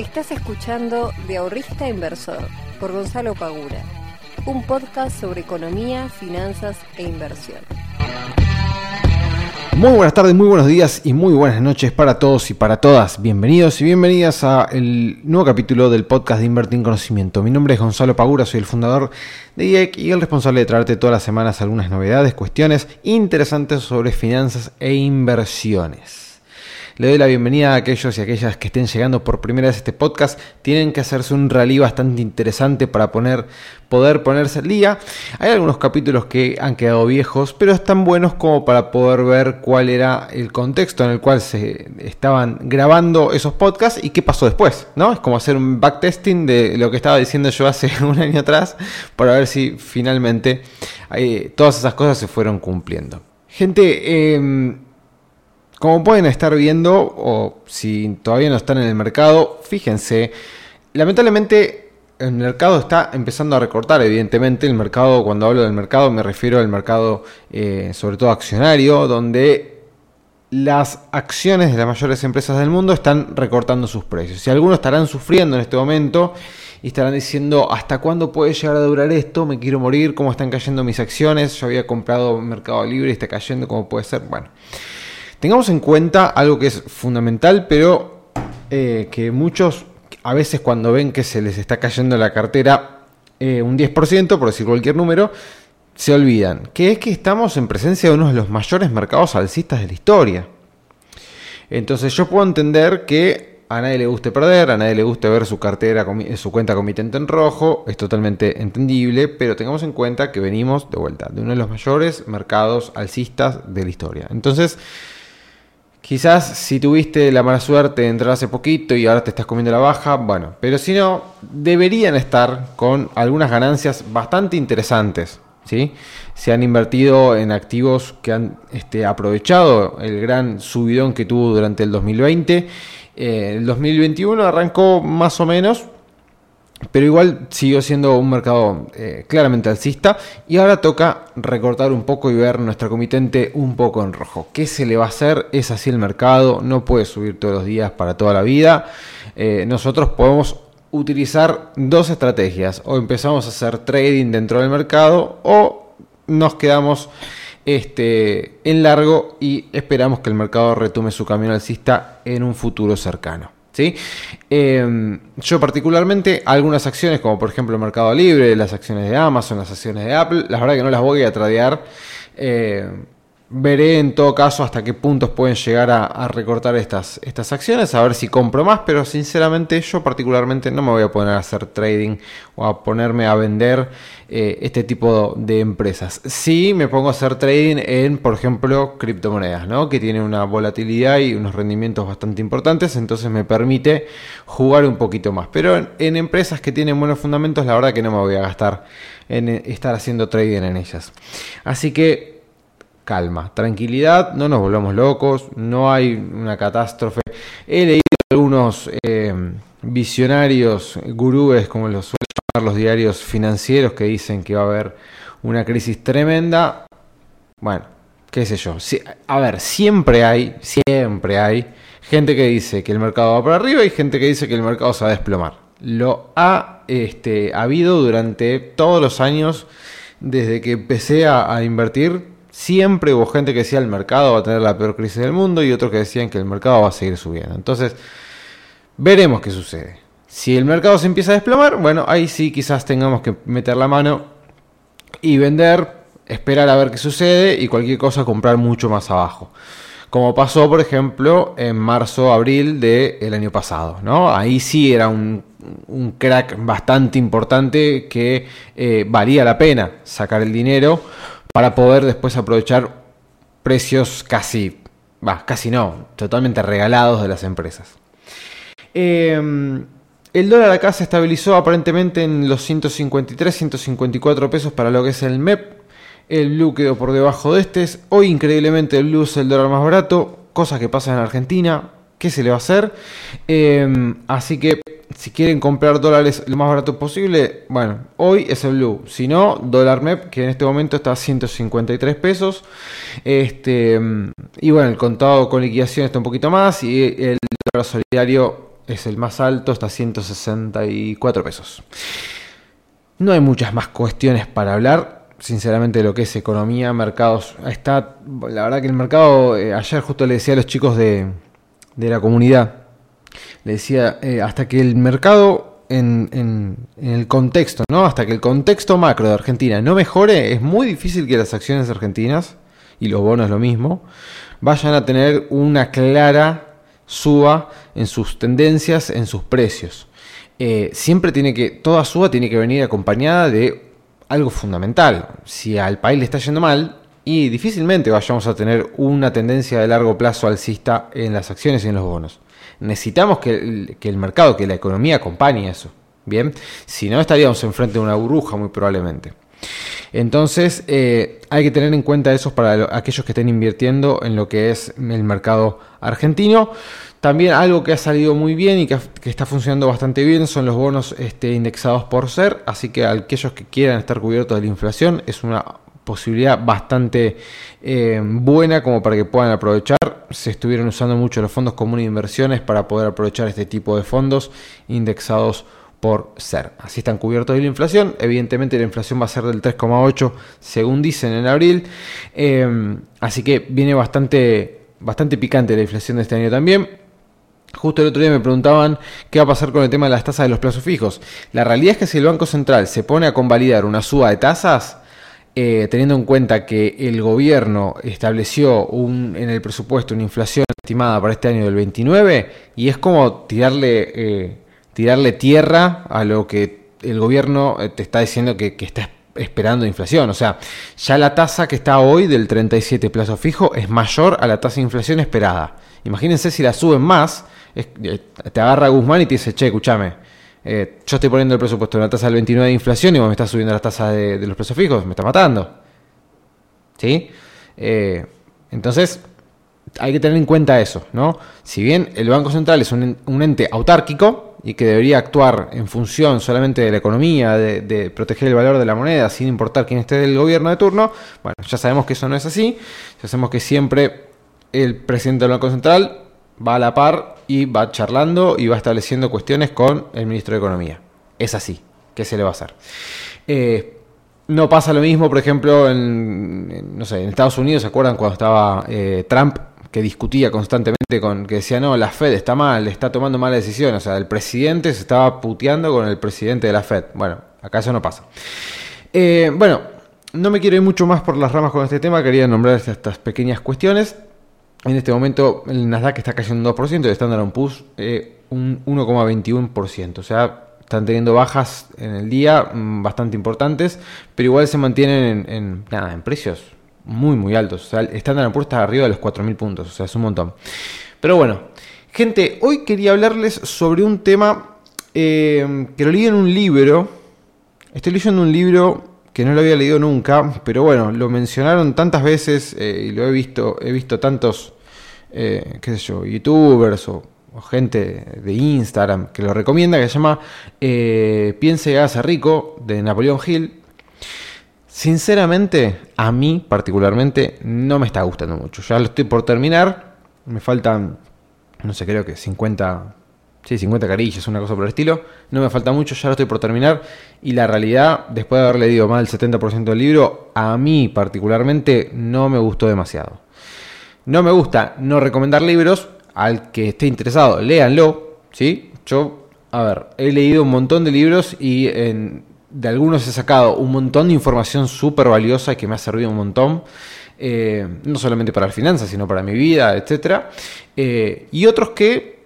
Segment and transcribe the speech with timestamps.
[0.00, 2.48] Estás escuchando De Ahorrista Inversor
[2.80, 3.82] por Gonzalo Pagura,
[4.46, 7.58] un podcast sobre economía, finanzas e inversión.
[9.76, 13.20] Muy buenas tardes, muy buenos días y muy buenas noches para todos y para todas.
[13.20, 17.42] Bienvenidos y bienvenidas a el nuevo capítulo del podcast de Invertir en Conocimiento.
[17.42, 19.10] Mi nombre es Gonzalo Pagura, soy el fundador
[19.54, 24.12] de IEC y el responsable de traerte todas las semanas algunas novedades, cuestiones interesantes sobre
[24.12, 26.29] finanzas e inversiones.
[27.00, 29.78] Le doy la bienvenida a aquellos y aquellas que estén llegando por primera vez a
[29.78, 30.38] este podcast.
[30.60, 33.46] Tienen que hacerse un rally bastante interesante para poner,
[33.88, 34.98] poder ponerse al día.
[35.38, 39.88] Hay algunos capítulos que han quedado viejos, pero están buenos como para poder ver cuál
[39.88, 44.86] era el contexto en el cual se estaban grabando esos podcasts y qué pasó después,
[44.94, 45.10] ¿no?
[45.10, 48.76] Es como hacer un backtesting de lo que estaba diciendo yo hace un año atrás
[49.16, 50.60] para ver si finalmente
[51.14, 53.22] eh, todas esas cosas se fueron cumpliendo.
[53.48, 54.76] Gente, eh,
[55.80, 60.30] como pueden estar viendo, o si todavía no están en el mercado, fíjense,
[60.92, 66.22] lamentablemente el mercado está empezando a recortar, evidentemente el mercado, cuando hablo del mercado me
[66.22, 69.80] refiero al mercado eh, sobre todo accionario, donde
[70.50, 74.46] las acciones de las mayores empresas del mundo están recortando sus precios.
[74.46, 76.34] Y algunos estarán sufriendo en este momento
[76.82, 80.50] y estarán diciendo hasta cuándo puede llegar a durar esto, me quiero morir, cómo están
[80.50, 84.20] cayendo mis acciones, yo había comprado Mercado Libre y está cayendo, cómo puede ser.
[84.28, 84.48] Bueno,
[85.40, 88.30] Tengamos en cuenta algo que es fundamental, pero
[88.70, 89.86] eh, que muchos
[90.22, 93.00] a veces cuando ven que se les está cayendo la cartera
[93.38, 95.32] eh, un 10%, por decir cualquier número,
[95.94, 99.80] se olvidan, que es que estamos en presencia de uno de los mayores mercados alcistas
[99.80, 100.46] de la historia.
[101.70, 105.46] Entonces yo puedo entender que a nadie le guste perder, a nadie le guste ver
[105.46, 106.04] su cartera,
[106.36, 110.98] su cuenta comitente en rojo, es totalmente entendible, pero tengamos en cuenta que venimos de
[110.98, 114.26] vuelta de uno de los mayores mercados alcistas de la historia.
[114.30, 114.76] Entonces,
[116.00, 119.70] Quizás si tuviste la mala suerte de entrar hace poquito y ahora te estás comiendo
[119.70, 125.40] la baja, bueno, pero si no, deberían estar con algunas ganancias bastante interesantes.
[125.64, 125.92] ¿sí?
[126.34, 131.82] Se han invertido en activos que han este, aprovechado el gran subidón que tuvo durante
[131.84, 132.66] el 2020.
[133.16, 135.84] Eh, el 2021 arrancó más o menos,
[136.92, 140.16] pero igual siguió siendo un mercado eh, claramente alcista
[140.48, 144.48] y ahora toca recortar un poco y ver nuestra comitente un poco en rojo.
[144.52, 145.46] ¿Qué se le va a hacer?
[145.52, 148.86] Es así el mercado, no puede subir todos los días para toda la vida.
[149.36, 150.58] Eh, nosotros podemos
[150.90, 152.82] utilizar dos estrategias.
[152.84, 155.92] O empezamos a hacer trading dentro del mercado o
[156.26, 157.08] nos quedamos
[157.66, 162.96] este, en largo y esperamos que el mercado retome su camino alcista en un futuro
[162.96, 163.59] cercano.
[163.72, 163.94] ¿Sí?
[164.48, 169.58] Em, yo particularmente algunas acciones como por ejemplo el Mercado Libre, las acciones de Amazon,
[169.58, 171.84] las acciones de Apple, la verdad que no las voy a tradear.
[172.36, 172.88] Eh,
[173.52, 178.02] veré en todo caso hasta qué puntos pueden llegar a, recortar estas, estas acciones, a
[178.02, 181.66] ver si compro más, pero sinceramente yo particularmente no me voy a poner a hacer
[181.66, 182.18] trading
[182.54, 183.88] o a ponerme a vender
[184.28, 186.20] eh, este tipo de empresas.
[186.24, 189.88] Sí me pongo a hacer trading en, por ejemplo, criptomonedas, ¿no?
[189.88, 194.06] que tiene una volatilidad y unos rendimientos bastante importantes, entonces me permite
[194.46, 195.48] jugar un poquito más.
[195.50, 198.42] Pero en, en empresas que tienen buenos fundamentos, la verdad que no me voy a
[198.42, 198.84] gastar
[199.28, 201.12] en estar haciendo trading en ellas.
[201.64, 202.39] Así que
[203.10, 207.20] calma, tranquilidad, no nos volvamos locos, no hay una catástrofe.
[207.66, 209.34] He leído algunos eh,
[209.82, 214.96] visionarios, gurúes, como los suelen llamar los diarios financieros, que dicen que va a haber
[215.42, 216.86] una crisis tremenda.
[217.60, 217.82] Bueno,
[218.30, 218.76] qué sé yo.
[219.26, 221.66] a ver, siempre hay, siempre hay
[222.02, 224.62] gente que dice que el mercado va para arriba y gente que dice que el
[224.62, 225.54] mercado se va a desplomar.
[225.80, 229.66] Lo ha este, habido durante todos los años
[230.20, 234.60] desde que empecé a invertir Siempre hubo gente que decía el mercado va a tener
[234.60, 237.16] la peor crisis del mundo y otros que decían que el mercado va a seguir
[237.16, 237.54] subiendo.
[237.54, 237.94] Entonces,
[238.96, 239.98] veremos qué sucede.
[240.26, 243.88] Si el mercado se empieza a desplomar, bueno, ahí sí quizás tengamos que meter la
[243.88, 244.26] mano
[245.20, 245.88] y vender,
[246.26, 249.50] esperar a ver qué sucede y cualquier cosa comprar mucho más abajo.
[250.10, 254.34] Como pasó, por ejemplo, en marzo, abril del año pasado, ¿no?
[254.34, 255.44] Ahí sí era un,
[256.18, 261.00] crack bastante importante que eh, valía la pena sacar el dinero
[261.52, 263.02] para poder después aprovechar
[263.62, 264.80] precios casi,
[265.26, 267.94] va, casi no, totalmente regalados de las empresas.
[268.92, 269.86] Em,
[270.32, 275.22] el dólar acá se estabilizó aparentemente en los 153, 154 pesos para lo que es
[275.22, 275.79] el MEP.
[276.30, 277.84] El blue quedó por debajo de este.
[278.08, 281.90] Hoy increíblemente el blue es el dólar más barato, cosas que pasan en Argentina.
[282.18, 282.94] ¿Qué se le va a hacer?
[283.48, 284.80] Em, así que
[285.16, 289.02] si quieren comprar dólares lo más barato posible, bueno, hoy es el blue.
[289.08, 292.62] Si no, dólar MEP, que en este momento está a 153 pesos.
[293.24, 294.00] Este,
[294.60, 296.84] y bueno, el contado con liquidación está un poquito más.
[296.84, 297.38] Y el
[297.72, 301.82] dólar solidario es el más alto, está a 164 pesos.
[303.18, 307.56] No hay muchas más cuestiones para hablar, sinceramente, de lo que es economía, mercados.
[307.66, 308.16] Está,
[308.48, 311.26] la verdad que el mercado, eh, ayer justo le decía a los chicos de,
[311.96, 312.74] la comunidad,
[313.64, 318.06] le decía, eh, hasta que el mercado en, en, el contexto, ¿no?
[318.06, 321.90] Hasta que el contexto macro de Argentina no mejore, es muy difícil que las acciones
[321.90, 322.56] argentinas,
[323.00, 324.02] y los bonos lo mismo,
[324.60, 326.76] vayan a tener una clara
[327.06, 330.06] suba en sus tendencias, en sus precios.
[330.58, 333.89] Eh, siempre tiene que, toda suba tiene que venir acompañada de
[334.30, 335.28] algo fundamental.
[335.44, 339.86] Si al país le está yendo mal, y difícilmente vayamos a tener una tendencia de
[339.86, 342.40] largo plazo alcista en las acciones y en los bonos.
[342.80, 345.90] Necesitamos que el, que el mercado, que la economía acompañe eso.
[346.24, 346.54] Bien,
[346.86, 349.34] si no estaríamos enfrente de una burbuja muy probablemente.
[350.12, 354.48] Entonces, eh, hay que tener en cuenta eso para aquellos que estén invirtiendo en lo
[354.48, 356.72] que es el mercado argentino.
[357.20, 360.74] También algo que ha salido muy bien y que, está funcionando bastante bien son los
[360.74, 365.22] bonos este, indexados por ser, así que aquellos que quieran estar cubiertos de la inflación
[365.26, 365.62] es una
[366.04, 367.36] posibilidad bastante
[367.82, 369.98] eh, buena como para que puedan aprovechar.
[370.30, 374.02] Se estuvieron usando mucho los fondos comunes de inversiones para poder aprovechar este tipo de
[374.02, 374.50] fondos
[374.88, 375.66] indexados
[376.00, 376.72] por ser.
[376.78, 378.16] Así están cubiertos de la inflación.
[378.18, 381.84] Evidentemente la inflación va a ser del 3,8 según dicen en abril.
[382.34, 386.99] Em, así que viene bastante, bastante picante la inflación de este año también.
[387.76, 388.98] Justo el otro día me preguntaban
[389.30, 391.20] qué va a pasar con el tema de las tasas de los plazos fijos.
[391.52, 394.36] La realidad es que si el Banco Central se pone a convalidar una suba de
[394.36, 394.98] tasas,
[395.54, 401.20] eh, teniendo en cuenta que el gobierno estableció un, en el presupuesto una inflación estimada
[401.20, 404.12] para este año del 29, y es como tirarle...
[404.14, 404.56] Eh,
[405.00, 410.28] tirarle tierra a lo que el gobierno eh, te está diciendo que, está esperando inflación.
[410.28, 410.58] O sea,
[410.98, 414.76] ya la tasa que está hoy del 37 plazo fijo es mayor a la tasa
[414.76, 415.76] de inflación esperada.
[416.04, 417.44] Imagínense si la suben más,
[417.74, 418.20] eh,
[418.52, 420.14] te agarra Guzmán y te dice, che, escúchame,
[420.64, 423.28] eh, yo estoy poniendo el presupuesto en la tasa del 29 de inflación y vos
[423.28, 425.78] me estás subiendo la tasa de, los plazos fijos, me está matando.
[426.98, 427.30] ¿Sí?
[428.70, 429.20] entonces,
[429.98, 431.38] hay que tener en cuenta eso, ¿no?
[431.62, 436.40] Si bien el Banco Central es un ente autárquico, y que debería actuar en función
[436.40, 440.16] solamente de la economía, de, proteger el valor de la moneda, sin importar quién esté
[440.16, 441.12] del gobierno de turno,
[441.42, 442.78] bueno, ya sabemos que eso no es así,
[443.22, 444.28] ya sabemos que siempre
[444.72, 446.24] el presidente del Banco Central
[446.66, 450.58] va a la par y va charlando y va estableciendo cuestiones con el ministro de
[450.58, 451.00] Economía.
[451.36, 451.80] Es así,
[452.14, 452.72] ¿qué se le va a hacer?
[453.48, 453.98] Eh,
[454.46, 458.34] no pasa lo mismo, por ejemplo, en, no sé, en Estados Unidos, ¿se acuerdan cuando
[458.34, 459.58] estaba eh, Trump
[459.90, 463.96] que discutía constantemente con, que decía, no, la Fed está mal, está tomando malas decisiones.
[463.96, 467.06] O sea, el presidente se estaba puteando con el presidente de la Fed.
[467.14, 468.22] Bueno, acá eso no pasa.
[469.12, 469.80] Eh, bueno,
[470.34, 473.18] no me quiero ir mucho más por las ramas con este tema, quería nombrar estas
[473.18, 474.14] pequeñas cuestiones.
[474.84, 480.18] En este momento el Nasdaq está cayendo un 2%, el Standard Poor's eh, un 1,21%.
[480.18, 483.98] O sea, están teniendo bajas en el día mm, bastante importantes,
[484.34, 486.62] pero igual se mantienen en, nada, en precios
[487.04, 487.86] muy, muy altos.
[487.86, 490.22] O sea, el Standard Poor's está arriba de los 4.000 puntos, o sea, es un
[490.22, 490.54] montón.
[491.20, 491.60] Pero bueno,
[492.10, 494.76] gente, hoy quería hablarles sobre un tema
[495.12, 497.08] eh, que lo leí en un libro.
[497.92, 499.09] Estoy leyendo un libro
[499.40, 503.26] que no lo había leído nunca, pero bueno, lo mencionaron tantas veces eh, y lo
[503.26, 504.74] he visto, he visto tantos,
[505.32, 507.22] eh, qué sé yo, youtubers o,
[507.70, 510.38] gente de Instagram que lo recomienda, que se llama
[510.78, 513.80] Piense y hágase rico, de Napoleón Hill.
[514.86, 518.82] Sinceramente, a mí particularmente no me está gustando mucho.
[518.82, 520.16] Ya lo estoy por terminar.
[520.44, 521.16] Me faltan,
[521.82, 523.14] no sé, creo que 50,
[523.64, 525.22] sí, 50 carillas, una cosa por el estilo.
[525.50, 527.02] No me falta mucho, ya lo estoy por terminar.
[527.42, 532.10] Y la realidad, después de haber leído más del 70% del libro, a mí particularmente
[532.12, 533.40] no me gustó demasiado.
[534.26, 536.08] No me gusta no recomendar libros.
[536.34, 538.38] Al que esté interesado, léanlo.
[538.52, 538.92] ¿sí?
[539.04, 543.90] Yo, a ver, he leído un montón de libros y de algunos he sacado un
[543.90, 546.82] montón de información súper valiosa que me ha servido un montón.
[547.42, 550.42] Eh, no solamente para las finanzas, sino para mi vida, etc.
[550.94, 552.39] Eh, y otros que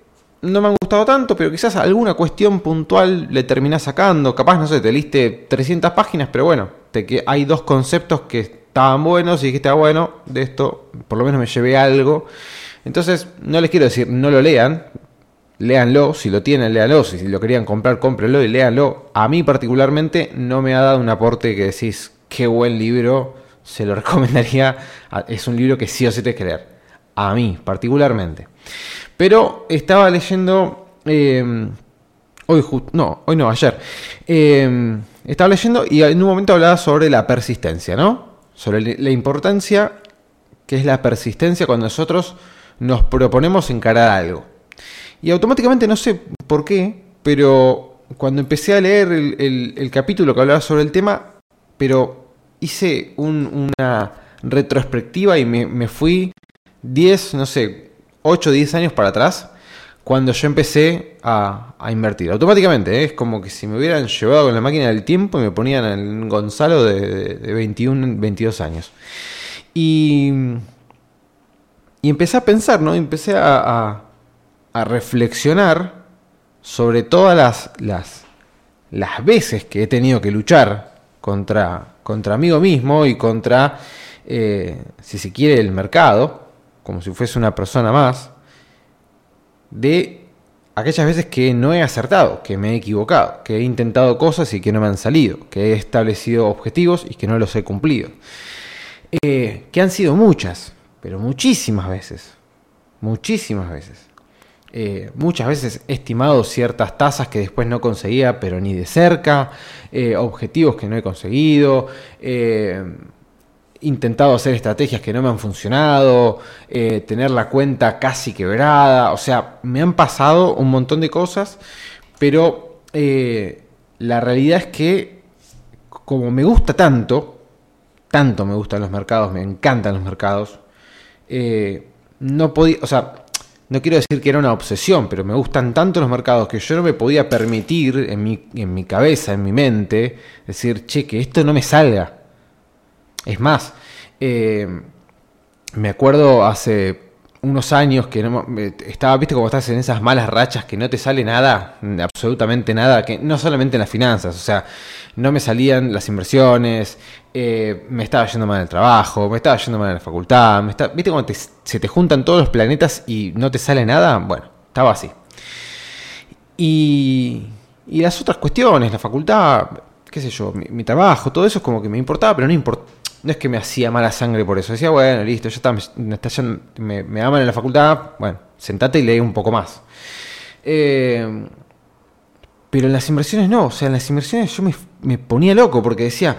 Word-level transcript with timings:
no 0.45 0.61
me 0.61 0.69
han 0.69 0.77
gustado 0.81 1.05
tanto, 1.05 1.37
pero 1.37 1.51
quizás 1.51 1.77
alguna 1.77 2.15
cuestión 2.15 2.61
puntual 2.61 3.29
le 3.31 3.43
terminás 3.45 3.83
sacando. 3.83 4.35
Capaz, 4.35 4.59
no 4.59 4.67
sé, 4.67 4.81
te 4.81 4.93
liste 4.93 5.47
300 5.49 5.93
páginas, 5.93 6.29
pero 6.31 6.45
bueno, 6.45 6.69
te, 6.91 7.07
que 7.07 7.23
hay 7.27 7.45
dos 7.45 7.63
conceptos 7.63 8.23
que 8.23 8.41
estaban 8.41 9.03
buenos 9.03 9.43
y 9.43 9.47
dijiste, 9.47 9.69
ah, 9.69 9.75
bueno, 9.75 10.11
de 10.27 10.43
esto 10.43 10.91
por 11.09 11.19
lo 11.19 11.25
menos 11.25 11.41
me 11.41 11.47
llevé 11.47 11.77
algo. 11.77 12.27
Entonces, 12.85 13.29
no 13.41 13.61
les 13.61 13.71
quiero 13.71 13.85
decir, 13.85 14.09
no 14.09 14.31
lo 14.31 14.43
lean, 14.43 14.87
léanlo, 15.59 16.13
si 16.13 16.29
lo 16.29 16.43
tienen, 16.43 16.75
léanlo, 16.75 17.05
si 17.05 17.27
lo 17.27 17.41
querían 17.41 17.65
comprar, 17.65 17.99
cómprenlo 17.99 18.43
y 18.43 18.49
léanlo. 18.49 19.11
A 19.15 19.29
mí 19.29 19.43
particularmente 19.43 20.31
no 20.35 20.61
me 20.61 20.75
ha 20.75 20.81
dado 20.81 20.99
un 20.99 21.09
aporte 21.09 21.57
que 21.57 21.67
decís, 21.67 22.13
qué 22.29 22.47
buen 22.47 22.79
libro, 22.79 23.35
se 23.63 23.87
lo 23.87 23.95
recomendaría, 23.97 24.77
es 25.27 25.49
un 25.49 25.57
libro 25.57 25.79
que 25.79 25.87
sí 25.87 26.07
o 26.07 26.13
sí 26.13 26.23
te 26.23 26.35
que 26.35 26.45
leer. 26.45 26.74
A 27.15 27.35
mí 27.35 27.59
particularmente. 27.63 28.49
Pero 29.17 29.67
estaba 29.69 30.11
leyendo, 30.11 30.99
em, 31.05 31.71
hoy, 32.47 32.65
no, 32.93 33.23
hoy 33.27 33.37
no, 33.37 33.49
ayer, 33.51 33.79
em, 34.27 35.01
estaba 35.25 35.49
leyendo 35.49 35.85
y 35.89 36.03
en 36.03 36.23
un 36.23 36.29
momento 36.29 36.53
hablaba 36.53 36.77
sobre 36.77 37.09
la 37.09 37.27
persistencia, 37.27 37.97
¿no? 37.97 38.35
Sobre 38.55 38.99
la 38.99 39.11
importancia 39.11 39.93
que 40.67 40.77
es 40.77 40.85
la 40.85 41.03
persistencia 41.03 41.67
cuando 41.67 41.87
nosotros 41.87 42.37
nos 42.79 43.03
proponemos 43.05 43.71
encarar 43.71 44.11
algo. 44.11 44.45
Y 45.23 45.31
automáticamente, 45.31 45.87
no 45.87 45.97
sé 45.97 46.21
por 46.47 46.65
qué, 46.65 47.03
pero 47.23 48.01
cuando 48.17 48.41
empecé 48.41 48.75
a 48.75 48.81
leer 48.81 49.09
el, 49.13 49.91
capítulo 49.91 50.35
que 50.35 50.41
hablaba 50.41 50.61
sobre 50.61 50.83
el 50.83 50.93
tema, 50.93 51.35
pero 51.77 52.33
hice 52.61 53.15
una 53.17 54.13
retrospectiva 54.43 55.39
y 55.39 55.45
me, 55.45 55.89
fui 55.89 56.33
10, 56.85 57.35
no 57.35 57.47
sé, 57.47 57.91
8 58.23 58.51
o 58.51 58.53
10 58.53 58.75
años 58.75 58.93
para 58.93 59.09
atrás 59.09 59.49
cuando 60.05 60.33
yo 60.33 60.47
empecé 60.47 61.17
a, 61.23 61.75
invertir. 61.91 62.31
Automáticamente, 62.31 63.01
¿eh? 63.01 63.05
es 63.05 63.13
como 63.15 63.41
que 63.41 63.49
si 63.49 63.67
me 63.67 63.79
hubieran 63.79 64.07
llevado 64.07 64.47
con 64.47 64.55
la 64.55 64.61
máquina 64.61 64.89
del 64.89 65.03
tiempo 65.03 65.39
y 65.39 65.43
me 65.43 65.51
ponían 65.51 65.85
en 65.85 66.29
Gonzalo 66.29 66.85
de, 66.85 67.37
21, 67.53 68.21
22 68.21 68.61
años. 68.61 68.93
Y, 69.73 70.31
y, 72.03 72.09
empecé 72.09 72.37
a 72.37 72.45
pensar, 72.45 72.81
¿no? 72.81 72.95
Empecé 72.95 73.35
a, 73.35 74.03
a, 74.73 74.85
reflexionar 74.85 76.05
sobre 76.61 77.03
todas 77.03 77.37
las, 77.37 77.71
las, 77.79 78.25
las, 78.91 79.25
veces 79.25 79.65
que 79.65 79.85
he 79.85 79.87
tenido 79.87 80.21
que 80.21 80.31
luchar 80.31 80.95
contra, 81.21 81.95
contra 82.03 82.37
mí 82.37 82.51
mismo 82.53 83.07
y 83.07 83.17
contra, 83.17 83.79
eh, 84.27 84.83
si 85.03 85.19
se 85.19 85.33
quiere, 85.33 85.61
el 85.61 85.73
mercado, 85.73 86.44
como 86.85 87.03
si 87.03 87.11
fuese 87.11 87.39
una 87.39 87.55
persona 87.55 87.91
más 87.91 88.31
de 89.71 90.27
aquellas 90.77 91.07
veces 91.07 91.27
que 91.27 91.53
no 91.55 91.73
he 91.75 91.83
acertado, 91.83 92.43
que 92.43 92.57
me 92.57 92.73
he 92.73 92.77
equivocado, 92.77 93.43
que 93.43 93.57
he 93.57 93.63
intentado 93.63 94.19
cosas 94.19 94.53
y 94.55 94.61
que 94.61 94.71
no 94.71 94.81
me 94.81 94.87
han 94.87 94.97
salido, 94.97 95.39
que 95.51 95.73
he 95.73 95.73
establecido 95.73 96.47
objetivos 96.47 97.05
y 97.09 97.15
que 97.15 97.27
no 97.27 97.39
los 97.39 97.57
he 97.57 97.65
cumplido. 97.65 98.11
Eh, 99.23 99.67
que 99.73 99.81
han 99.81 99.91
sido 99.91 100.15
muchas, 100.15 100.73
pero 101.01 101.19
muchísimas 101.19 101.89
veces, 101.89 102.35
muchísimas 103.01 103.71
veces. 103.71 104.07
Eh, 104.77 105.13
muchas 105.15 105.47
veces 105.47 105.83
he 105.87 105.93
estimado 105.95 106.43
ciertas 106.43 106.99
tasas 106.99 107.29
que 107.29 107.39
después 107.39 107.69
no 107.69 107.81
conseguía, 107.81 108.41
pero 108.41 108.61
ni 108.61 108.75
de 108.75 108.87
cerca, 108.87 109.53
eh, 109.93 110.17
objetivos 110.17 110.75
que 110.75 110.89
no 110.89 110.97
he 110.97 111.03
conseguido, 111.03 111.87
intentado 113.85 114.35
hacer 114.35 114.55
estrategias 114.55 115.01
que 115.01 115.13
no 115.13 115.23
me 115.23 115.29
han 115.29 115.39
funcionado, 115.39 116.41
eh, 116.69 117.01
tener 117.01 117.31
la 117.31 117.49
cuenta 117.49 117.99
casi 117.99 118.33
quebrada, 118.33 119.13
o 119.13 119.17
sea, 119.17 119.59
me 119.63 119.81
han 119.81 119.95
pasado 119.95 120.55
un 120.55 120.71
montón 120.71 121.01
de 121.01 121.11
cosas, 121.11 121.59
pero 122.19 122.81
eh, 122.93 123.63
la 123.99 124.21
realidad 124.21 124.59
es 124.59 124.67
que 124.67 125.23
como 125.89 126.31
me 126.31 126.45
gusta 126.45 126.75
tanto, 126.75 127.43
tanto 128.11 128.45
me 128.45 128.55
gustan 128.55 128.81
los 128.81 128.91
mercados, 128.91 129.33
me 129.33 129.43
encantan 129.43 129.95
los 129.95 130.03
mercados, 130.03 130.59
eh, 131.29 131.89
no 132.21 132.53
podía, 132.53 132.79
o 132.83 132.87
sea, 132.87 133.25
no 133.69 133.81
quiero 133.81 133.97
decir 133.97 134.21
que 134.21 134.29
era 134.29 134.39
una 134.39 134.53
obsesión, 134.53 135.09
pero 135.09 135.25
me 135.25 135.35
gustan 135.35 135.73
tanto 135.73 136.01
los 136.01 136.09
mercados 136.09 136.49
que 136.49 136.59
yo 136.59 136.77
no 136.77 136.83
me 136.83 136.93
podía 136.93 137.29
permitir 137.29 137.97
en 138.11 138.23
mi, 138.23 138.49
en 138.55 138.75
mi 138.75 138.85
cabeza, 138.85 139.33
en 139.33 139.43
mi 139.43 139.53
mente, 139.53 140.19
decir, 140.47 140.87
che, 140.87 141.07
que 141.07 141.21
esto 141.21 141.43
no 141.45 141.53
me 141.53 141.63
salga 141.63 142.24
es 143.25 143.41
más, 143.41 143.73
eh, 144.21 144.67
me 145.75 145.89
acuerdo 145.89 146.45
hace 146.45 147.05
unos 147.45 147.73
años 147.73 148.07
que 148.07 148.21
estaba, 148.87 149.17
viste, 149.19 149.35
como 149.35 149.47
estás 149.47 149.69
en 149.69 149.79
esas 149.79 150.01
malas 150.01 150.29
rachas 150.29 150.65
que 150.65 150.77
no 150.77 150.89
te 150.89 150.97
sale 150.97 151.23
nada, 151.25 151.77
absolutamente 152.03 152.73
nada, 152.73 153.05
que 153.05 153.19
no 153.19 153.37
solamente 153.39 153.77
en 153.77 153.81
las 153.81 153.91
finanzas, 153.91 154.35
o 154.35 154.39
sea, 154.39 154.65
no 155.17 155.31
me 155.31 155.41
salían 155.41 155.93
las 155.93 156.09
inversiones, 156.09 156.97
eh, 157.35 157.87
me 157.91 158.05
estaba 158.05 158.27
yendo 158.27 158.47
mal 158.47 158.63
el 158.63 158.69
trabajo, 158.69 159.29
me 159.29 159.37
estaba 159.37 159.57
yendo 159.59 159.79
mal 159.79 159.93
la 159.93 160.01
facultad, 160.01 160.63
me 160.63 160.75
viste 160.95 161.11
como 161.11 161.25
se 161.65 161.81
te 161.81 161.89
juntan 161.89 162.25
todos 162.25 162.41
los 162.41 162.49
planetas 162.49 163.05
y 163.07 163.33
no 163.37 163.51
te 163.51 163.59
sale 163.59 163.85
nada, 163.85 164.19
bueno, 164.19 164.47
estaba 164.69 164.93
así. 164.93 165.11
Y, 166.57 167.47
y 167.89 168.01
las 168.01 168.19
otras 168.21 168.39
cuestiones, 168.39 168.91
la 168.91 168.99
facultad, 168.99 169.67
qué 170.11 170.21
sé 170.21 170.31
yo, 170.31 170.53
mi, 170.53 170.67
mi, 170.71 170.85
trabajo, 170.85 171.31
todo 171.31 171.45
eso 171.45 171.59
es 171.59 171.63
como 171.63 171.83
que 171.83 171.91
me 171.91 171.99
importaba, 171.99 172.35
pero 172.35 172.49
no 172.49 172.55
importaba 172.55 173.04
no 173.25 173.31
es 173.31 173.39
que 173.39 173.49
me 173.49 173.57
hacía 173.57 173.91
mala 173.91 174.13
sangre 174.13 174.45
por 174.45 174.59
eso. 174.59 174.73
Decía, 174.73 174.91
bueno, 174.91 175.25
listo, 175.25 175.49
ya 175.49 175.57
está, 175.57 175.73
me, 176.77 177.03
me, 177.03 177.23
aman 177.23 177.41
en 177.41 177.47
la 177.47 177.53
facultad, 177.55 178.11
bueno, 178.19 178.39
sentate 178.59 178.99
y 178.99 179.03
lee 179.03 179.19
un 179.19 179.33
poco 179.33 179.51
más. 179.51 179.81
Eh, 180.63 181.47
pero 182.69 182.87
en 182.87 182.93
las 182.93 183.09
inversiones 183.09 183.49
no, 183.49 183.67
o 183.67 183.71
sea, 183.71 183.87
en 183.87 183.95
las 183.95 184.09
inversiones 184.11 184.55
yo 184.55 184.63
me, 185.01 185.19
ponía 185.19 185.55
loco 185.55 185.83
porque 185.83 186.05
decía, 186.05 186.37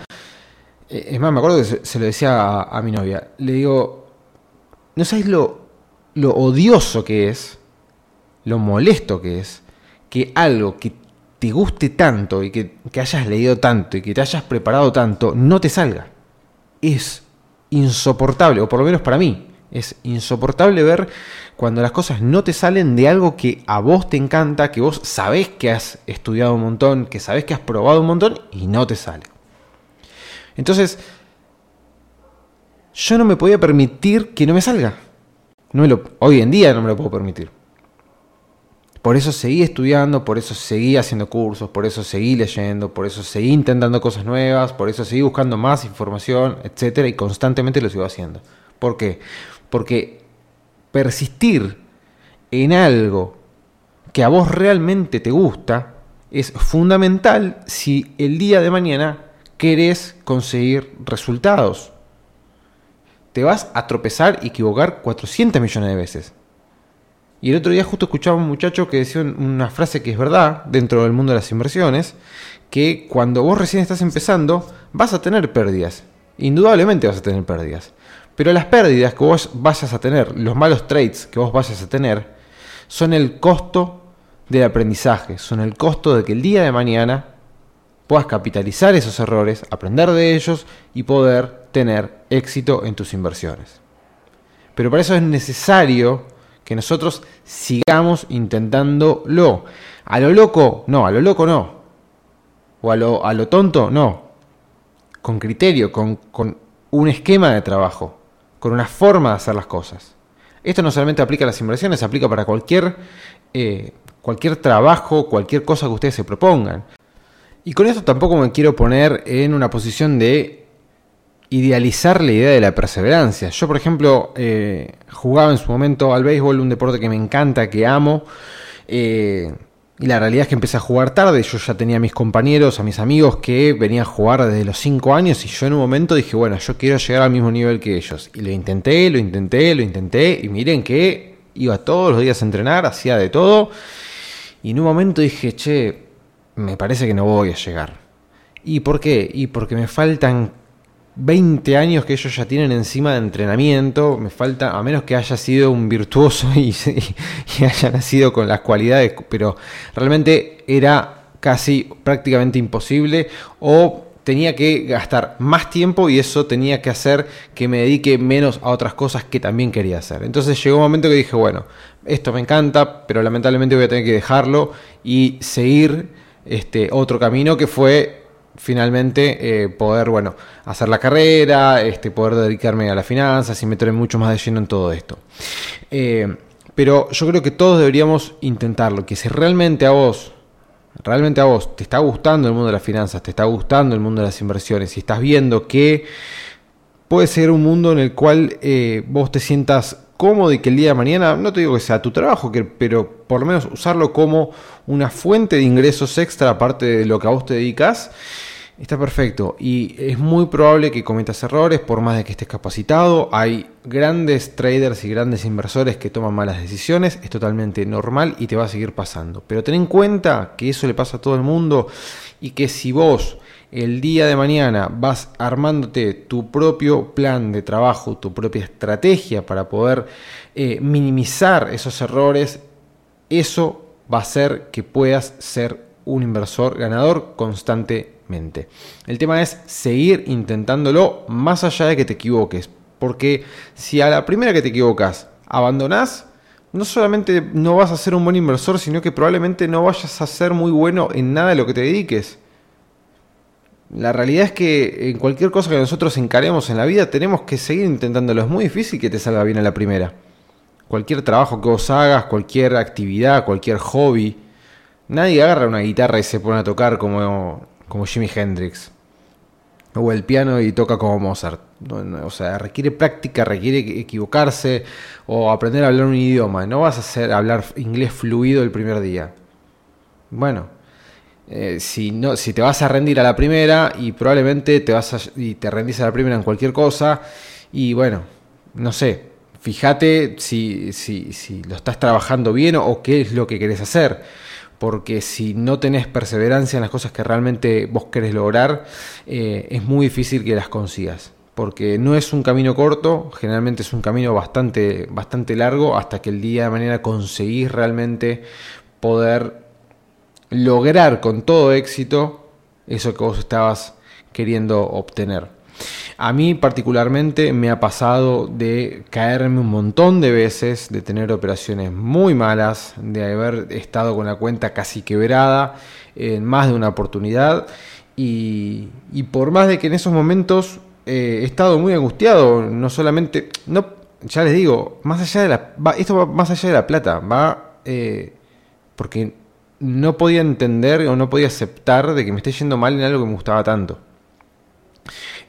eh, 0.88 1.08
es 1.10 1.20
más, 1.20 1.32
me 1.32 1.40
acuerdo 1.40 1.58
que 1.58 1.86
se, 1.86 2.00
lo 2.00 2.06
decía 2.06 2.62
a, 2.62 2.82
mi 2.84 2.92
novia, 2.92 3.30
le 3.40 3.54
digo, 3.54 4.12
no 4.96 5.06
sabes 5.06 5.26
lo, 5.26 5.62
lo 6.14 6.36
odioso 6.36 7.04
que 7.04 7.30
es, 7.30 7.58
lo 8.44 8.60
molesto 8.60 9.22
que 9.22 9.40
es, 9.40 9.64
que 10.08 10.32
algo 10.36 10.78
que 10.78 10.94
te 11.40 11.52
guste 11.52 11.90
tanto 11.90 12.44
y 12.44 12.52
que, 12.52 12.78
que 12.92 13.02
hayas 13.02 13.26
leído 13.26 13.58
tanto 13.58 13.98
y 13.98 14.04
que 14.04 14.14
te 14.14 14.22
hayas 14.22 14.44
preparado 14.44 14.92
tanto, 14.92 15.34
no 15.34 15.60
te 15.60 15.70
salga 15.70 16.15
es 16.94 17.24
insoportable, 17.70 18.62
o 18.62 18.70
por 18.70 18.80
lo 18.80 18.86
menos 18.86 19.02
para 19.02 19.18
mí, 19.18 19.48
es 19.72 19.96
insoportable 20.04 20.84
ver 20.84 21.10
cuando 21.56 21.82
las 21.82 21.92
cosas 21.92 22.22
no 22.22 22.44
te 22.44 22.54
salen 22.54 22.96
de 22.96 23.10
algo 23.10 23.36
que 23.36 23.64
a 23.68 23.80
vos 23.80 24.10
te 24.10 24.18
encanta, 24.18 24.72
que 24.72 24.82
vos 24.82 25.02
sabés 25.04 25.50
que 25.50 25.72
has 25.72 26.00
estudiado 26.06 26.54
un 26.54 26.62
montón, 26.62 27.06
que 27.06 27.20
sabés 27.20 27.46
que 27.46 27.54
has 27.54 27.60
probado 27.60 28.02
un 28.02 28.08
montón 28.08 28.40
y 28.52 28.68
no 28.68 28.88
te 28.88 28.96
sale. 28.96 29.24
Entonces, 30.56 31.00
yo 32.94 33.18
no 33.18 33.26
me 33.26 33.36
podía 33.36 33.60
permitir 33.60 34.34
que 34.34 34.46
no 34.46 34.54
me 34.54 34.62
salga. 34.62 34.94
No 35.74 36.02
hoy 36.20 36.42
en 36.42 36.52
día 36.52 36.74
no 36.74 36.82
me 36.82 36.88
lo 36.88 36.96
puedo 36.96 37.12
permitir. 37.12 37.50
Por 39.06 39.18
eso 39.18 39.32
seguí 39.32 39.62
estudiando, 39.62 40.26
por 40.26 40.40
eso 40.40 40.56
seguí 40.56 40.98
haciendo 40.98 41.30
cursos, 41.30 41.70
por 41.70 41.86
eso 41.86 42.04
seguí 42.04 42.36
leyendo, 42.36 42.92
por 42.92 43.06
eso 43.06 43.22
seguí 43.22 43.52
intentando 43.52 44.02
cosas 44.02 44.26
nuevas, 44.26 44.74
por 44.74 44.90
eso 44.90 45.06
seguí 45.06 45.22
buscando 45.22 45.58
más 45.58 45.86
información, 45.86 46.58
etcétera, 46.64 47.08
y 47.08 47.14
constantemente 47.14 47.82
lo 47.82 47.90
sigo 47.92 48.04
haciendo. 48.04 48.42
¿Por 48.80 48.98
qué? 48.98 49.20
Porque 49.70 50.24
persistir 50.92 51.78
en 52.50 52.74
algo 52.74 53.38
que 54.12 54.24
a 54.24 54.28
vos 54.28 54.50
realmente 54.50 55.20
te 55.20 55.30
gusta 55.30 55.94
es 56.32 56.52
fundamental 56.54 57.60
si 57.68 58.16
el 58.18 58.40
día 58.40 58.60
de 58.60 58.72
mañana 58.72 59.26
querés 59.58 60.16
conseguir 60.24 60.96
resultados. 61.06 61.94
Te 63.34 63.44
vas 63.44 63.70
a 63.76 63.86
tropezar 63.86 64.40
y 64.42 64.48
equivocar 64.48 65.04
400 65.04 65.62
millones 65.62 65.90
de 65.92 65.96
veces. 65.96 66.34
Y 67.46 67.52
el 67.52 67.58
otro 67.58 67.72
día 67.72 67.84
justo 67.84 68.08
escuchaba 68.08 68.40
a 68.40 68.42
un 68.42 68.48
muchacho 68.48 68.90
que 68.90 68.98
decía 68.98 69.22
una 69.22 69.70
frase 69.70 70.02
que 70.02 70.10
es 70.10 70.18
verdad 70.18 70.66
dentro 70.66 71.04
del 71.04 71.12
mundo 71.12 71.32
de 71.32 71.38
las 71.38 71.52
inversiones, 71.52 72.16
que 72.72 73.06
cuando 73.08 73.44
vos 73.44 73.56
recién 73.56 73.84
estás 73.84 74.02
empezando 74.02 74.68
vas 74.94 75.14
a 75.14 75.22
tener 75.22 75.54
pérdidas. 75.54 76.06
Indudablemente 76.40 77.06
vas 77.06 77.18
a 77.18 77.22
tener 77.22 77.44
pérdidas. 77.44 77.94
Pero 78.36 78.52
las 78.52 78.66
pérdidas 78.66 79.14
que 79.14 79.24
vos 79.24 79.52
vayas 79.54 79.94
a 79.94 80.00
tener, 80.00 80.36
los 80.36 80.56
malos 80.56 80.88
trades 80.88 81.28
que 81.28 81.38
vos 81.38 81.54
vayas 81.54 81.84
a 81.84 81.88
tener, 81.88 82.34
son 82.88 83.14
el 83.14 83.40
costo 83.40 84.02
del 84.50 84.64
aprendizaje, 84.64 85.38
son 85.38 85.60
el 85.60 85.78
costo 85.78 86.18
de 86.18 86.24
que 86.24 86.32
el 86.32 86.42
día 86.42 86.64
de 86.64 86.72
mañana 86.72 87.26
puedas 88.08 88.26
capitalizar 88.26 88.96
esos 88.96 89.20
errores, 89.20 89.64
aprender 89.70 90.10
de 90.10 90.34
ellos 90.34 90.66
y 90.96 91.04
poder 91.04 91.68
tener 91.72 92.12
éxito 92.32 92.86
en 92.86 92.96
tus 92.96 93.14
inversiones. 93.14 93.82
Pero 94.74 94.90
para 94.90 95.02
eso 95.02 95.14
es 95.14 95.22
necesario 95.22 96.34
que 96.66 96.76
nosotros 96.76 97.22
sigamos 97.46 98.26
intentándolo. 98.30 99.66
A 100.04 100.20
lo 100.20 100.32
loco, 100.32 100.84
no, 100.88 101.06
a 101.08 101.12
lo 101.12 101.22
loco 101.22 101.46
no. 101.46 101.76
O 102.82 102.92
a 102.92 102.96
lo, 102.96 103.26
a 103.26 103.34
lo 103.34 103.48
tonto, 103.48 103.90
no. 103.90 104.24
Con 105.22 105.40
criterio, 105.40 105.92
con, 105.92 106.20
un 106.92 107.08
esquema 107.08 107.54
de 107.54 107.62
trabajo, 107.62 108.18
con 108.60 108.74
una 108.74 108.86
forma 108.86 109.30
de 109.30 109.36
hacer 109.36 109.56
las 109.56 109.68
cosas. 109.68 110.16
Esto 110.64 110.82
no 110.82 110.92
solamente 110.92 111.22
aplica 111.22 111.46
a 111.46 111.48
las 111.48 111.62
inversiones, 111.62 112.02
aplica 112.02 112.28
para 112.28 112.46
cualquier, 112.46 112.96
eh, 113.54 113.92
cualquier 114.22 114.56
trabajo, 114.56 115.30
cualquier 115.30 115.64
cosa 115.64 115.86
que 115.86 115.94
ustedes 115.94 116.16
se 116.16 116.24
propongan. 116.24 116.84
Y 117.64 117.74
con 117.74 117.86
esto 117.86 118.04
tampoco 118.04 118.38
me 118.38 118.52
quiero 118.52 118.76
poner 118.76 119.24
en 119.28 119.54
una 119.54 119.70
posición 119.70 120.18
de 120.18 120.65
idealizar 121.50 122.22
la 122.22 122.32
idea 122.32 122.50
de 122.52 122.62
la 122.62 122.74
perseverancia. 122.74 123.50
Yo, 123.50 123.68
por 123.68 123.78
ejemplo, 123.78 124.34
eh, 124.36 124.94
jugaba 125.12 125.52
en 125.52 125.58
su 125.58 125.72
momento 125.72 126.14
al 126.14 126.24
béisbol, 126.24 126.60
un 126.60 126.70
deporte 126.70 127.00
que 127.00 127.10
me 127.10 127.16
encanta, 127.16 127.70
que 127.70 127.86
amo. 127.86 128.24
Eh, 128.88 129.52
y 129.98 130.08
la 130.08 130.20
realidad 130.20 130.44
es 130.44 130.48
que 130.50 130.56
empecé 130.56 130.78
a 130.78 130.82
jugar 130.82 131.12
tarde. 131.12 131.42
Yo 131.42 131.58
ya 131.58 131.76
tenía 131.76 131.98
a 131.98 132.00
mis 132.00 132.12
compañeros, 132.12 132.80
a 132.80 132.84
mis 132.84 133.00
amigos 133.00 133.38
que 133.38 133.74
venían 133.74 134.02
a 134.02 134.06
jugar 134.06 134.46
desde 134.46 134.66
los 134.66 134.78
5 134.78 135.16
años. 135.16 135.46
Y 135.46 135.48
yo 135.48 135.68
en 135.68 135.74
un 135.74 135.80
momento 135.80 136.16
dije, 136.16 136.36
bueno, 136.36 136.58
yo 136.58 136.78
quiero 136.78 136.98
llegar 136.98 137.22
al 137.22 137.32
mismo 137.32 137.52
nivel 137.52 137.80
que 137.80 137.96
ellos. 137.96 138.30
Y 138.34 138.42
lo 138.42 138.52
intenté, 138.52 139.10
lo 139.10 139.18
intenté, 139.18 139.74
lo 139.74 139.82
intenté. 139.82 140.40
Y 140.44 140.50
miren 140.50 140.84
que 140.84 141.36
iba 141.54 141.78
todos 141.78 142.12
los 142.12 142.22
días 142.22 142.42
a 142.42 142.46
entrenar, 142.46 142.86
hacía 142.86 143.18
de 143.18 143.30
todo. 143.30 143.70
Y 144.64 144.72
en 144.72 144.80
un 144.80 144.86
momento 144.86 145.22
dije, 145.22 145.56
che, 145.56 146.06
me 146.56 146.76
parece 146.76 147.08
que 147.08 147.14
no 147.14 147.24
voy 147.24 147.52
a 147.52 147.56
llegar. 147.56 147.94
¿Y 148.66 148.82
por 148.82 149.00
qué? 149.00 149.30
Y 149.34 149.48
porque 149.48 149.76
me 149.76 149.88
faltan 149.88 150.52
20 151.16 151.78
años 151.78 152.06
que 152.06 152.14
ellos 152.14 152.36
ya 152.36 152.46
tienen 152.46 152.72
encima 152.72 153.14
de 153.14 153.20
entrenamiento. 153.20 154.18
Me 154.18 154.30
falta, 154.30 154.78
a 154.78 154.84
menos 154.84 155.04
que 155.04 155.16
haya 155.16 155.38
sido 155.38 155.72
un 155.72 155.88
virtuoso 155.88 156.48
y, 156.56 156.74
haya 157.64 157.92
nacido 157.92 158.34
con 158.34 158.48
las 158.48 158.62
cualidades, 158.62 159.14
pero 159.30 159.56
realmente 159.96 160.64
era 160.68 161.24
casi 161.40 161.90
prácticamente 162.04 162.58
imposible 162.58 163.28
o 163.60 164.06
tenía 164.24 164.56
que 164.56 164.86
gastar 164.86 165.36
más 165.38 165.70
tiempo 165.70 166.10
y 166.10 166.18
eso 166.18 166.48
tenía 166.48 166.82
que 166.82 166.90
hacer 166.90 167.28
que 167.54 167.68
me 167.68 167.78
dedique 167.78 168.18
menos 168.18 168.60
a 168.64 168.72
otras 168.72 168.96
cosas 168.96 169.24
que 169.24 169.40
también 169.40 169.72
quería 169.72 170.00
hacer. 170.00 170.24
Entonces 170.24 170.62
llegó 170.64 170.78
un 170.78 170.84
momento 170.84 171.08
que 171.08 171.16
dije, 171.16 171.36
bueno, 171.36 171.66
esto 172.06 172.34
me 172.34 172.40
encanta, 172.40 173.06
pero 173.06 173.22
lamentablemente 173.22 173.76
voy 173.76 173.86
a 173.86 173.88
tener 173.88 174.04
que 174.04 174.14
dejarlo 174.14 174.72
y 175.04 175.38
seguir 175.42 176.10
este 176.46 176.90
otro 176.92 177.20
camino 177.20 177.56
que 177.56 177.68
fue 177.68 178.25
finalmente 178.58 179.64
eh, 179.64 179.70
poder, 179.70 180.10
bueno, 180.10 180.36
hacer 180.66 180.90
la 180.90 181.00
carrera, 181.00 181.82
este, 181.82 182.12
poder 182.12 182.36
dedicarme 182.36 182.90
a 182.90 182.96
las 182.96 183.06
finanzas 183.06 183.62
y 183.62 183.66
meterme 183.66 183.98
mucho 183.98 184.20
más 184.20 184.32
de 184.32 184.38
lleno 184.38 184.60
en 184.60 184.68
todo 184.68 184.92
esto. 184.92 185.18
Eh, 185.92 186.36
pero 186.74 187.10
yo 187.12 187.28
creo 187.28 187.42
que 187.42 187.52
todos 187.52 187.80
deberíamos 187.80 188.36
intentarlo, 188.42 189.06
que 189.06 189.16
si 189.16 189.30
realmente 189.30 189.86
a 189.86 189.92
vos, 189.92 190.34
realmente 191.04 191.40
a 191.40 191.46
vos 191.46 191.76
te 191.76 191.84
está 191.84 192.00
gustando 192.00 192.48
el 192.48 192.54
mundo 192.54 192.68
de 192.68 192.74
las 192.74 192.84
finanzas, 192.84 193.24
te 193.24 193.32
está 193.32 193.46
gustando 193.46 193.96
el 193.96 194.02
mundo 194.02 194.22
de 194.22 194.28
las 194.28 194.42
inversiones 194.42 194.96
y 194.98 195.00
estás 195.00 195.20
viendo 195.20 195.68
que 195.68 196.06
puede 197.08 197.28
ser 197.28 197.52
un 197.52 197.64
mundo 197.64 197.92
en 197.92 198.00
el 198.00 198.14
cual 198.14 198.58
eh, 198.62 199.04
vos 199.08 199.32
te 199.32 199.40
sientas 199.40 200.05
cómodo 200.18 200.52
y 200.52 200.60
que 200.60 200.70
el 200.70 200.78
día 200.78 200.90
de 200.90 200.94
mañana, 200.94 201.36
no 201.36 201.52
te 201.52 201.62
digo 201.62 201.74
que 201.74 201.80
sea 201.80 202.02
tu 202.02 202.12
trabajo, 202.12 202.52
pero 202.78 203.10
por 203.28 203.42
lo 203.42 203.46
menos 203.46 203.68
usarlo 203.72 204.14
como 204.14 204.52
una 204.88 205.10
fuente 205.10 205.58
de 205.58 205.64
ingresos 205.64 206.18
extra 206.18 206.50
aparte 206.50 206.86
de 206.86 207.06
lo 207.06 207.20
que 207.20 207.28
a 207.28 207.32
vos 207.32 207.46
te 207.46 207.56
dedicas, 207.56 208.12
está 208.80 208.98
perfecto. 208.98 209.56
Y 209.60 209.96
es 209.98 210.18
muy 210.18 210.48
probable 210.48 210.92
que 210.92 211.04
cometas 211.04 211.42
errores 211.44 211.80
por 211.80 212.02
más 212.02 212.18
de 212.18 212.24
que 212.24 212.32
estés 212.32 212.48
capacitado. 212.48 213.30
Hay 213.32 213.68
grandes 213.84 214.56
traders 214.56 215.04
y 215.04 215.10
grandes 215.10 215.46
inversores 215.46 215.98
que 215.98 216.10
toman 216.10 216.34
malas 216.34 216.62
decisiones, 216.62 217.20
es 217.24 217.30
totalmente 217.30 217.86
normal 217.86 218.36
y 218.40 218.48
te 218.48 218.56
va 218.56 218.66
a 218.66 218.70
seguir 218.70 218.94
pasando. 218.94 219.44
Pero 219.46 219.64
ten 219.64 219.76
en 219.76 219.86
cuenta 219.86 220.54
que 220.58 220.70
eso 220.70 220.88
le 220.88 220.94
pasa 220.94 221.18
a 221.18 221.22
todo 221.22 221.36
el 221.36 221.42
mundo 221.42 221.88
y 222.42 222.52
que 222.52 222.68
si 222.68 222.92
vos 222.92 223.38
el 223.76 224.00
día 224.00 224.26
de 224.26 224.38
mañana 224.38 224.90
vas 224.90 225.28
armándote 225.38 226.14
tu 226.14 226.50
propio 226.50 227.14
plan 227.14 227.52
de 227.52 227.62
trabajo, 227.62 228.18
tu 228.18 228.34
propia 228.34 228.64
estrategia 228.64 229.46
para 229.46 229.68
poder 229.68 230.06
eh, 230.56 230.80
minimizar 230.80 231.70
esos 231.74 232.00
errores, 232.00 232.62
eso 233.30 233.82
va 234.12 234.20
a 234.20 234.22
hacer 234.22 234.70
que 234.72 234.84
puedas 234.84 235.34
ser 235.40 235.84
un 236.06 236.24
inversor 236.24 236.78
ganador 236.78 237.34
constantemente. 237.36 238.70
El 239.08 239.18
tema 239.18 239.42
es 239.42 239.60
seguir 239.66 240.24
intentándolo 240.28 241.26
más 241.28 241.66
allá 241.66 241.88
de 241.88 241.98
que 241.98 242.06
te 242.06 242.14
equivoques, 242.14 242.70
porque 242.98 243.44
si 243.74 244.00
a 244.00 244.10
la 244.10 244.26
primera 244.26 244.54
que 244.54 244.62
te 244.62 244.70
equivocas 244.70 245.28
abandonás, 245.48 246.28
no 246.72 246.86
solamente 246.86 247.42
no 247.42 247.76
vas 247.76 247.92
a 247.92 247.98
ser 247.98 248.16
un 248.16 248.24
buen 248.24 248.38
inversor, 248.38 248.80
sino 248.80 249.02
que 249.02 249.12
probablemente 249.12 249.68
no 249.68 249.84
vayas 249.84 250.22
a 250.22 250.28
ser 250.28 250.54
muy 250.54 250.72
bueno 250.72 251.10
en 251.14 251.34
nada 251.34 251.50
de 251.50 251.56
lo 251.56 251.66
que 251.66 251.74
te 251.74 251.82
dediques. 251.82 252.40
La 253.94 254.12
realidad 254.12 254.46
es 254.46 254.52
que 254.52 255.10
en 255.10 255.20
cualquier 255.20 255.52
cosa 255.52 255.70
que 255.70 255.78
nosotros 255.78 256.18
encaremos 256.18 256.70
en 256.70 256.78
la 256.78 256.86
vida 256.86 257.10
tenemos 257.10 257.42
que 257.42 257.58
seguir 257.58 257.86
intentándolo. 257.86 258.42
Es 258.42 258.48
muy 258.48 258.64
difícil 258.66 259.00
que 259.00 259.10
te 259.10 259.20
salga 259.20 259.44
bien 259.44 259.58
a 259.58 259.62
la 259.62 259.74
primera. 259.74 260.14
Cualquier 260.88 261.22
trabajo 261.22 261.62
que 261.62 261.70
vos 261.70 261.90
hagas, 261.90 262.26
cualquier 262.26 262.76
actividad, 262.76 263.46
cualquier 263.46 263.78
hobby. 263.78 264.38
Nadie 265.08 265.44
agarra 265.44 265.68
una 265.68 265.80
guitarra 265.80 266.20
y 266.20 266.24
se 266.24 266.40
pone 266.40 266.60
a 266.60 266.64
tocar 266.64 266.98
como, 266.98 267.68
como 267.88 268.06
Jimi 268.06 268.30
Hendrix. 268.34 268.92
O 269.94 270.12
el 270.12 270.24
piano 270.24 270.60
y 270.60 270.72
toca 270.74 270.98
como 270.98 271.20
Mozart. 271.20 271.62
O 272.24 272.30
sea, 272.30 272.58
requiere 272.58 272.92
práctica, 272.92 273.46
requiere 273.46 274.00
equivocarse 274.00 274.84
o 275.26 275.52
aprender 275.52 275.84
a 275.84 275.88
hablar 275.88 276.08
un 276.08 276.16
idioma. 276.16 276.66
No 276.66 276.82
vas 276.82 276.98
a 276.98 277.00
hacer 277.00 277.32
hablar 277.32 277.64
inglés 277.78 278.12
fluido 278.12 278.64
el 278.64 278.72
primer 278.72 279.00
día. 279.00 279.34
Bueno, 280.32 280.68
eh, 281.50 281.78
si, 281.80 282.12
no, 282.12 282.36
si 282.36 282.54
te 282.54 282.62
vas 282.62 282.82
a 282.82 282.88
rendir 282.88 283.20
a 283.20 283.24
la 283.24 283.36
primera 283.36 283.94
y 284.00 284.12
probablemente 284.14 284.80
te 284.80 284.94
vas 284.94 285.32
y 285.36 285.56
te 285.56 285.70
rendís 285.70 286.00
a 286.00 286.06
la 286.06 286.12
primera 286.12 286.36
en 286.36 286.44
cualquier 286.44 286.74
cosa 286.74 287.22
y 287.72 287.94
bueno, 287.94 288.24
no 288.74 288.92
sé, 288.92 289.36
fíjate 289.66 290.36
si, 290.38 290.94
si, 290.94 291.34
si 291.34 291.64
lo 291.64 291.76
estás 291.76 292.00
trabajando 292.00 292.54
bien 292.54 292.76
o, 292.76 293.02
qué 293.02 293.22
es 293.22 293.32
lo 293.34 293.48
que 293.48 293.60
querés 293.60 293.82
hacer. 293.82 294.22
Porque 294.78 295.22
si 295.22 295.54
no 295.54 295.80
tenés 295.80 296.06
perseverancia 296.06 296.78
en 296.78 296.82
las 296.82 296.92
cosas 296.92 297.12
que 297.12 297.24
realmente 297.24 297.86
vos 297.86 298.06
querés 298.12 298.34
lograr, 298.34 298.86
eh, 299.26 299.68
es 299.72 299.84
muy 299.84 300.08
difícil 300.08 300.44
que 300.44 300.54
las 300.54 300.70
consigas. 300.70 301.32
Porque 301.56 301.98
no 301.98 302.16
es 302.16 302.34
un 302.34 302.44
camino 302.44 302.76
corto, 302.76 303.32
generalmente 303.32 303.82
es 303.82 303.94
un 303.94 304.02
camino 304.02 304.34
bastante, 304.34 305.08
bastante 305.10 305.56
largo 305.56 305.98
hasta 305.98 306.22
que 306.22 306.30
el 306.30 306.42
día 306.42 306.66
de 306.66 306.70
mañana 306.70 307.02
conseguís 307.02 307.72
realmente 307.72 308.44
poder 309.00 309.65
lograr 310.50 311.22
con 311.22 311.42
todo 311.42 311.74
éxito 311.74 312.50
eso 312.88 313.14
que 313.14 313.24
vos 313.24 313.40
estabas 313.40 313.94
queriendo 314.32 314.84
obtener. 314.84 315.48
A 316.18 316.32
mí 316.32 316.54
particularmente 316.54 317.52
me 317.52 317.70
ha 317.70 317.80
pasado 317.80 318.48
de 318.48 319.04
caerme 319.10 319.60
un 319.60 319.68
montón 319.68 320.22
de 320.22 320.32
veces, 320.32 320.88
de 320.90 321.02
tener 321.02 321.32
operaciones 321.32 321.92
muy 321.92 322.34
malas, 322.34 322.94
de 322.98 323.34
haber 323.34 323.68
estado 323.72 324.16
con 324.16 324.26
la 324.26 324.36
cuenta 324.36 324.74
casi 324.74 325.02
quebrada 325.02 325.76
en 326.16 326.46
más 326.46 326.68
de 326.68 326.74
una 326.74 326.88
oportunidad 326.88 327.68
y, 328.16 328.88
por 329.32 329.52
más 329.52 329.68
de 329.68 329.78
que 329.78 329.88
en 329.88 329.94
esos 329.94 330.14
momentos 330.14 330.80
eh, 331.06 331.40
he 331.42 331.46
estado 331.46 331.80
muy 331.80 331.92
angustiado, 331.92 332.62
no 332.62 332.90
solamente, 332.90 333.50
no, 333.68 333.86
ya 334.22 334.44
les 334.46 334.54
digo, 334.54 335.02
más 335.04 335.22
allá 335.22 335.42
de 335.42 335.50
la, 335.50 335.96
esto 335.98 336.16
va 336.16 336.26
más 336.26 336.50
allá 336.50 336.70
de 336.70 336.76
la 336.76 336.88
plata, 336.88 337.20
va 337.20 337.74
eh, 337.84 338.34
porque 338.96 339.34
no 339.86 340.18
podía 340.18 340.42
entender 340.42 341.08
o 341.08 341.16
no 341.16 341.30
podía 341.30 341.48
aceptar 341.48 342.14
de 342.14 342.26
que 342.26 342.32
me 342.32 342.38
esté 342.38 342.52
yendo 342.52 342.76
mal 342.78 342.94
en 342.96 343.02
algo 343.02 343.20
que 343.20 343.28
me 343.28 343.34
gustaba 343.34 343.64
tanto. 343.64 344.00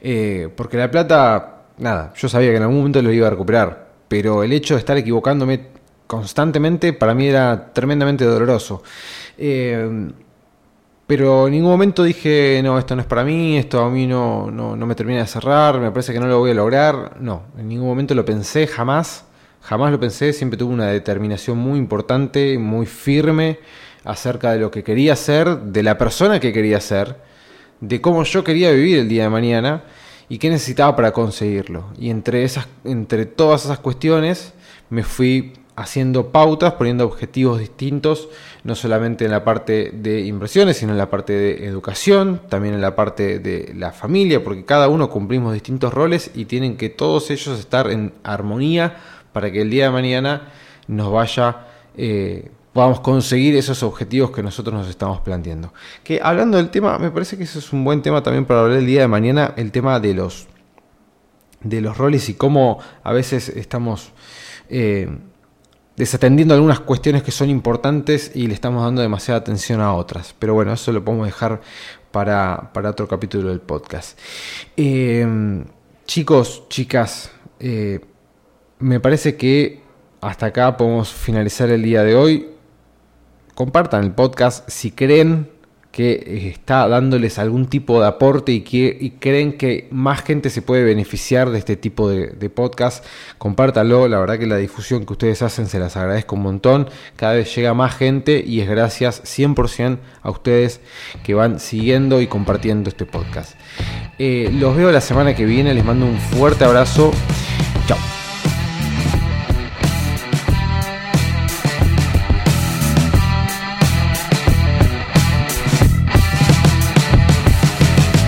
Eh, 0.01 0.49
porque 0.55 0.77
la 0.77 0.91
plata, 0.91 1.63
nada, 1.79 2.13
yo 2.15 2.29
sabía 2.29 2.51
que 2.51 2.57
en 2.57 2.63
algún 2.63 2.77
momento 2.77 3.01
lo 3.01 3.11
iba 3.11 3.27
a 3.27 3.31
recuperar, 3.31 3.87
pero 4.07 4.43
el 4.43 4.53
hecho 4.53 4.75
de 4.75 4.79
estar 4.79 4.95
equivocándome 4.95 5.69
constantemente 6.05 6.93
para 6.93 7.15
mí 7.15 7.27
era 7.27 7.73
tremendamente 7.73 8.25
doloroso. 8.25 8.83
Eh, 9.37 10.09
pero 11.07 11.47
en 11.47 11.53
ningún 11.53 11.71
momento 11.71 12.03
dije, 12.03 12.61
no, 12.63 12.77
esto 12.77 12.95
no 12.95 13.01
es 13.01 13.07
para 13.07 13.23
mí, 13.23 13.57
esto 13.57 13.81
a 13.81 13.89
mí 13.89 14.05
no, 14.05 14.51
no, 14.51 14.75
no 14.75 14.85
me 14.85 14.93
termina 14.93 15.21
de 15.21 15.27
cerrar, 15.27 15.79
me 15.79 15.89
parece 15.89 16.13
que 16.13 16.19
no 16.19 16.27
lo 16.27 16.39
voy 16.39 16.51
a 16.51 16.53
lograr. 16.53 17.17
No, 17.19 17.43
en 17.57 17.69
ningún 17.69 17.87
momento 17.87 18.13
lo 18.13 18.25
pensé, 18.25 18.67
jamás, 18.67 19.25
jamás 19.61 19.91
lo 19.91 19.99
pensé, 19.99 20.33
siempre 20.33 20.57
tuve 20.57 20.73
una 20.73 20.87
determinación 20.87 21.57
muy 21.57 21.79
importante, 21.79 22.59
muy 22.59 22.85
firme 22.85 23.59
acerca 24.07 24.53
de 24.53 24.59
lo 24.59 24.71
que 24.71 24.83
quería 24.83 25.15
ser, 25.15 25.59
de 25.59 25.83
la 25.83 25.97
persona 25.97 26.39
que 26.39 26.53
quería 26.53 26.79
ser, 26.79 27.17
de 27.81 27.99
cómo 27.99 28.23
yo 28.23 28.43
quería 28.43 28.71
vivir 28.71 28.99
el 28.99 29.09
día 29.09 29.23
de 29.23 29.29
mañana 29.29 29.83
y 30.29 30.37
qué 30.37 30.49
necesitaba 30.49 30.95
para 30.95 31.11
conseguirlo. 31.11 31.91
Y 31.99 32.09
entre, 32.09 32.43
esas, 32.43 32.67
entre 32.85 33.25
todas 33.25 33.65
esas 33.65 33.79
cuestiones 33.79 34.53
me 34.89 35.03
fui 35.03 35.53
haciendo 35.75 36.31
pautas, 36.31 36.73
poniendo 36.73 37.05
objetivos 37.05 37.59
distintos, 37.59 38.29
no 38.63 38.75
solamente 38.75 39.25
en 39.25 39.31
la 39.31 39.43
parte 39.43 39.91
de 39.93 40.21
inversiones, 40.21 40.77
sino 40.77 40.93
en 40.93 40.97
la 40.97 41.09
parte 41.09 41.33
de 41.33 41.67
educación, 41.67 42.41
también 42.49 42.73
en 42.73 42.81
la 42.81 42.95
parte 42.95 43.39
de 43.39 43.73
la 43.75 43.91
familia, 43.91 44.43
porque 44.43 44.65
cada 44.65 44.87
uno 44.87 45.09
cumplimos 45.09 45.53
distintos 45.53 45.93
roles 45.93 46.31
y 46.33 46.45
tienen 46.45 46.77
que 46.77 46.89
todos 46.89 47.29
ellos 47.29 47.59
estar 47.59 47.91
en 47.91 48.13
armonía 48.23 48.95
para 49.33 49.51
que 49.51 49.61
el 49.61 49.69
día 49.69 49.85
de 49.85 49.91
mañana 49.91 50.49
nos 50.87 51.11
vaya 51.11 51.67
eh, 51.95 52.49
podamos 52.77 52.99
conseguir 52.99 53.55
esos 53.55 53.81
objetivos 53.81 54.29
que 54.29 54.43
nosotros 54.43 54.71
nos 54.71 54.87
estamos 54.87 55.21
planteando. 55.21 55.73
Que 56.03 56.19
hablando 56.21 56.57
del 56.57 56.69
tema, 56.69 56.99
me 56.99 57.09
parece 57.09 57.35
que 57.35 57.41
eso 57.41 57.57
es 57.57 57.73
un 57.73 57.83
buen 57.83 58.03
tema 58.03 58.21
también 58.21 58.45
para 58.45 58.59
hablar 58.59 58.77
el 58.77 58.85
día 58.85 59.01
de 59.01 59.07
mañana, 59.07 59.55
el 59.57 59.71
tema 59.71 59.99
de 59.99 60.13
los 60.13 60.45
de 61.59 61.81
los 61.81 61.97
roles 61.97 62.29
y 62.29 62.35
cómo 62.35 62.77
a 63.01 63.13
veces 63.13 63.49
estamos 63.49 64.11
eh, 64.69 65.09
desatendiendo 65.95 66.53
algunas 66.53 66.79
cuestiones 66.79 67.23
que 67.23 67.31
son 67.31 67.49
importantes 67.49 68.31
y 68.35 68.45
le 68.45 68.53
estamos 68.53 68.83
dando 68.83 69.01
demasiada 69.01 69.39
atención 69.39 69.81
a 69.81 69.95
otras. 69.95 70.35
Pero 70.37 70.53
bueno, 70.53 70.71
eso 70.71 70.91
lo 70.91 71.03
podemos 71.03 71.25
dejar 71.25 71.61
para, 72.11 72.69
otro 72.75 73.07
capítulo 73.07 73.49
del 73.49 73.59
podcast. 73.59 74.19
Eh, 74.77 75.65
chicos, 76.05 76.69
chicas, 76.69 77.31
eh, 77.59 78.01
me 78.77 78.99
parece 78.99 79.35
que 79.35 79.81
hasta 80.21 80.45
acá 80.45 80.77
podemos 80.77 81.11
finalizar 81.11 81.71
el 81.71 81.81
día 81.81 82.03
de 82.03 82.13
hoy 82.13 82.56
compartan 83.57 84.03
el 84.03 84.11
podcast 84.11 84.69
si 84.69 84.91
creen 84.91 85.49
que 85.91 86.11
eh, 86.11 86.49
está 86.49 86.87
dándoles 86.87 87.39
algún 87.39 87.65
tipo 87.65 87.99
de 87.99 88.05
aporte 88.05 88.51
y, 88.51 88.61
que, 88.61 89.13
creen 89.19 89.57
que 89.57 89.87
más 89.89 90.21
gente 90.21 90.51
se 90.51 90.61
puede 90.61 90.83
beneficiar 90.83 91.49
de 91.49 91.57
este 91.57 91.75
tipo 91.75 92.07
de, 92.07 92.27
de 92.27 92.51
podcast, 92.51 93.03
compártalo. 93.39 94.07
La 94.07 94.19
verdad 94.19 94.37
que 94.37 94.45
la 94.45 94.57
difusión 94.57 95.07
que 95.07 95.13
ustedes 95.13 95.41
hacen 95.41 95.65
se 95.65 95.79
las 95.79 95.97
agradezco 95.97 96.35
un 96.35 96.43
montón. 96.43 96.87
Cada 97.15 97.33
vez 97.33 97.55
llega 97.55 97.73
más 97.73 97.95
gente 97.95 98.43
y 98.45 98.61
es 98.61 98.69
gracias 98.69 99.23
100% 99.23 99.97
a 100.21 100.29
ustedes 100.29 100.79
que 101.23 101.33
van 101.33 101.59
siguiendo 101.59 102.21
y 102.21 102.27
compartiendo 102.27 102.91
este 102.91 103.07
podcast. 103.07 103.55
Eh, 104.19 104.51
los 104.53 104.77
veo 104.77 104.91
la 104.91 105.01
semana 105.01 105.35
que 105.35 105.45
viene, 105.45 105.73
les 105.73 105.83
mando 105.83 106.05
un 106.05 106.19
fuerte 106.19 106.63
abrazo. 106.63 107.09
Chao. 107.87 108.16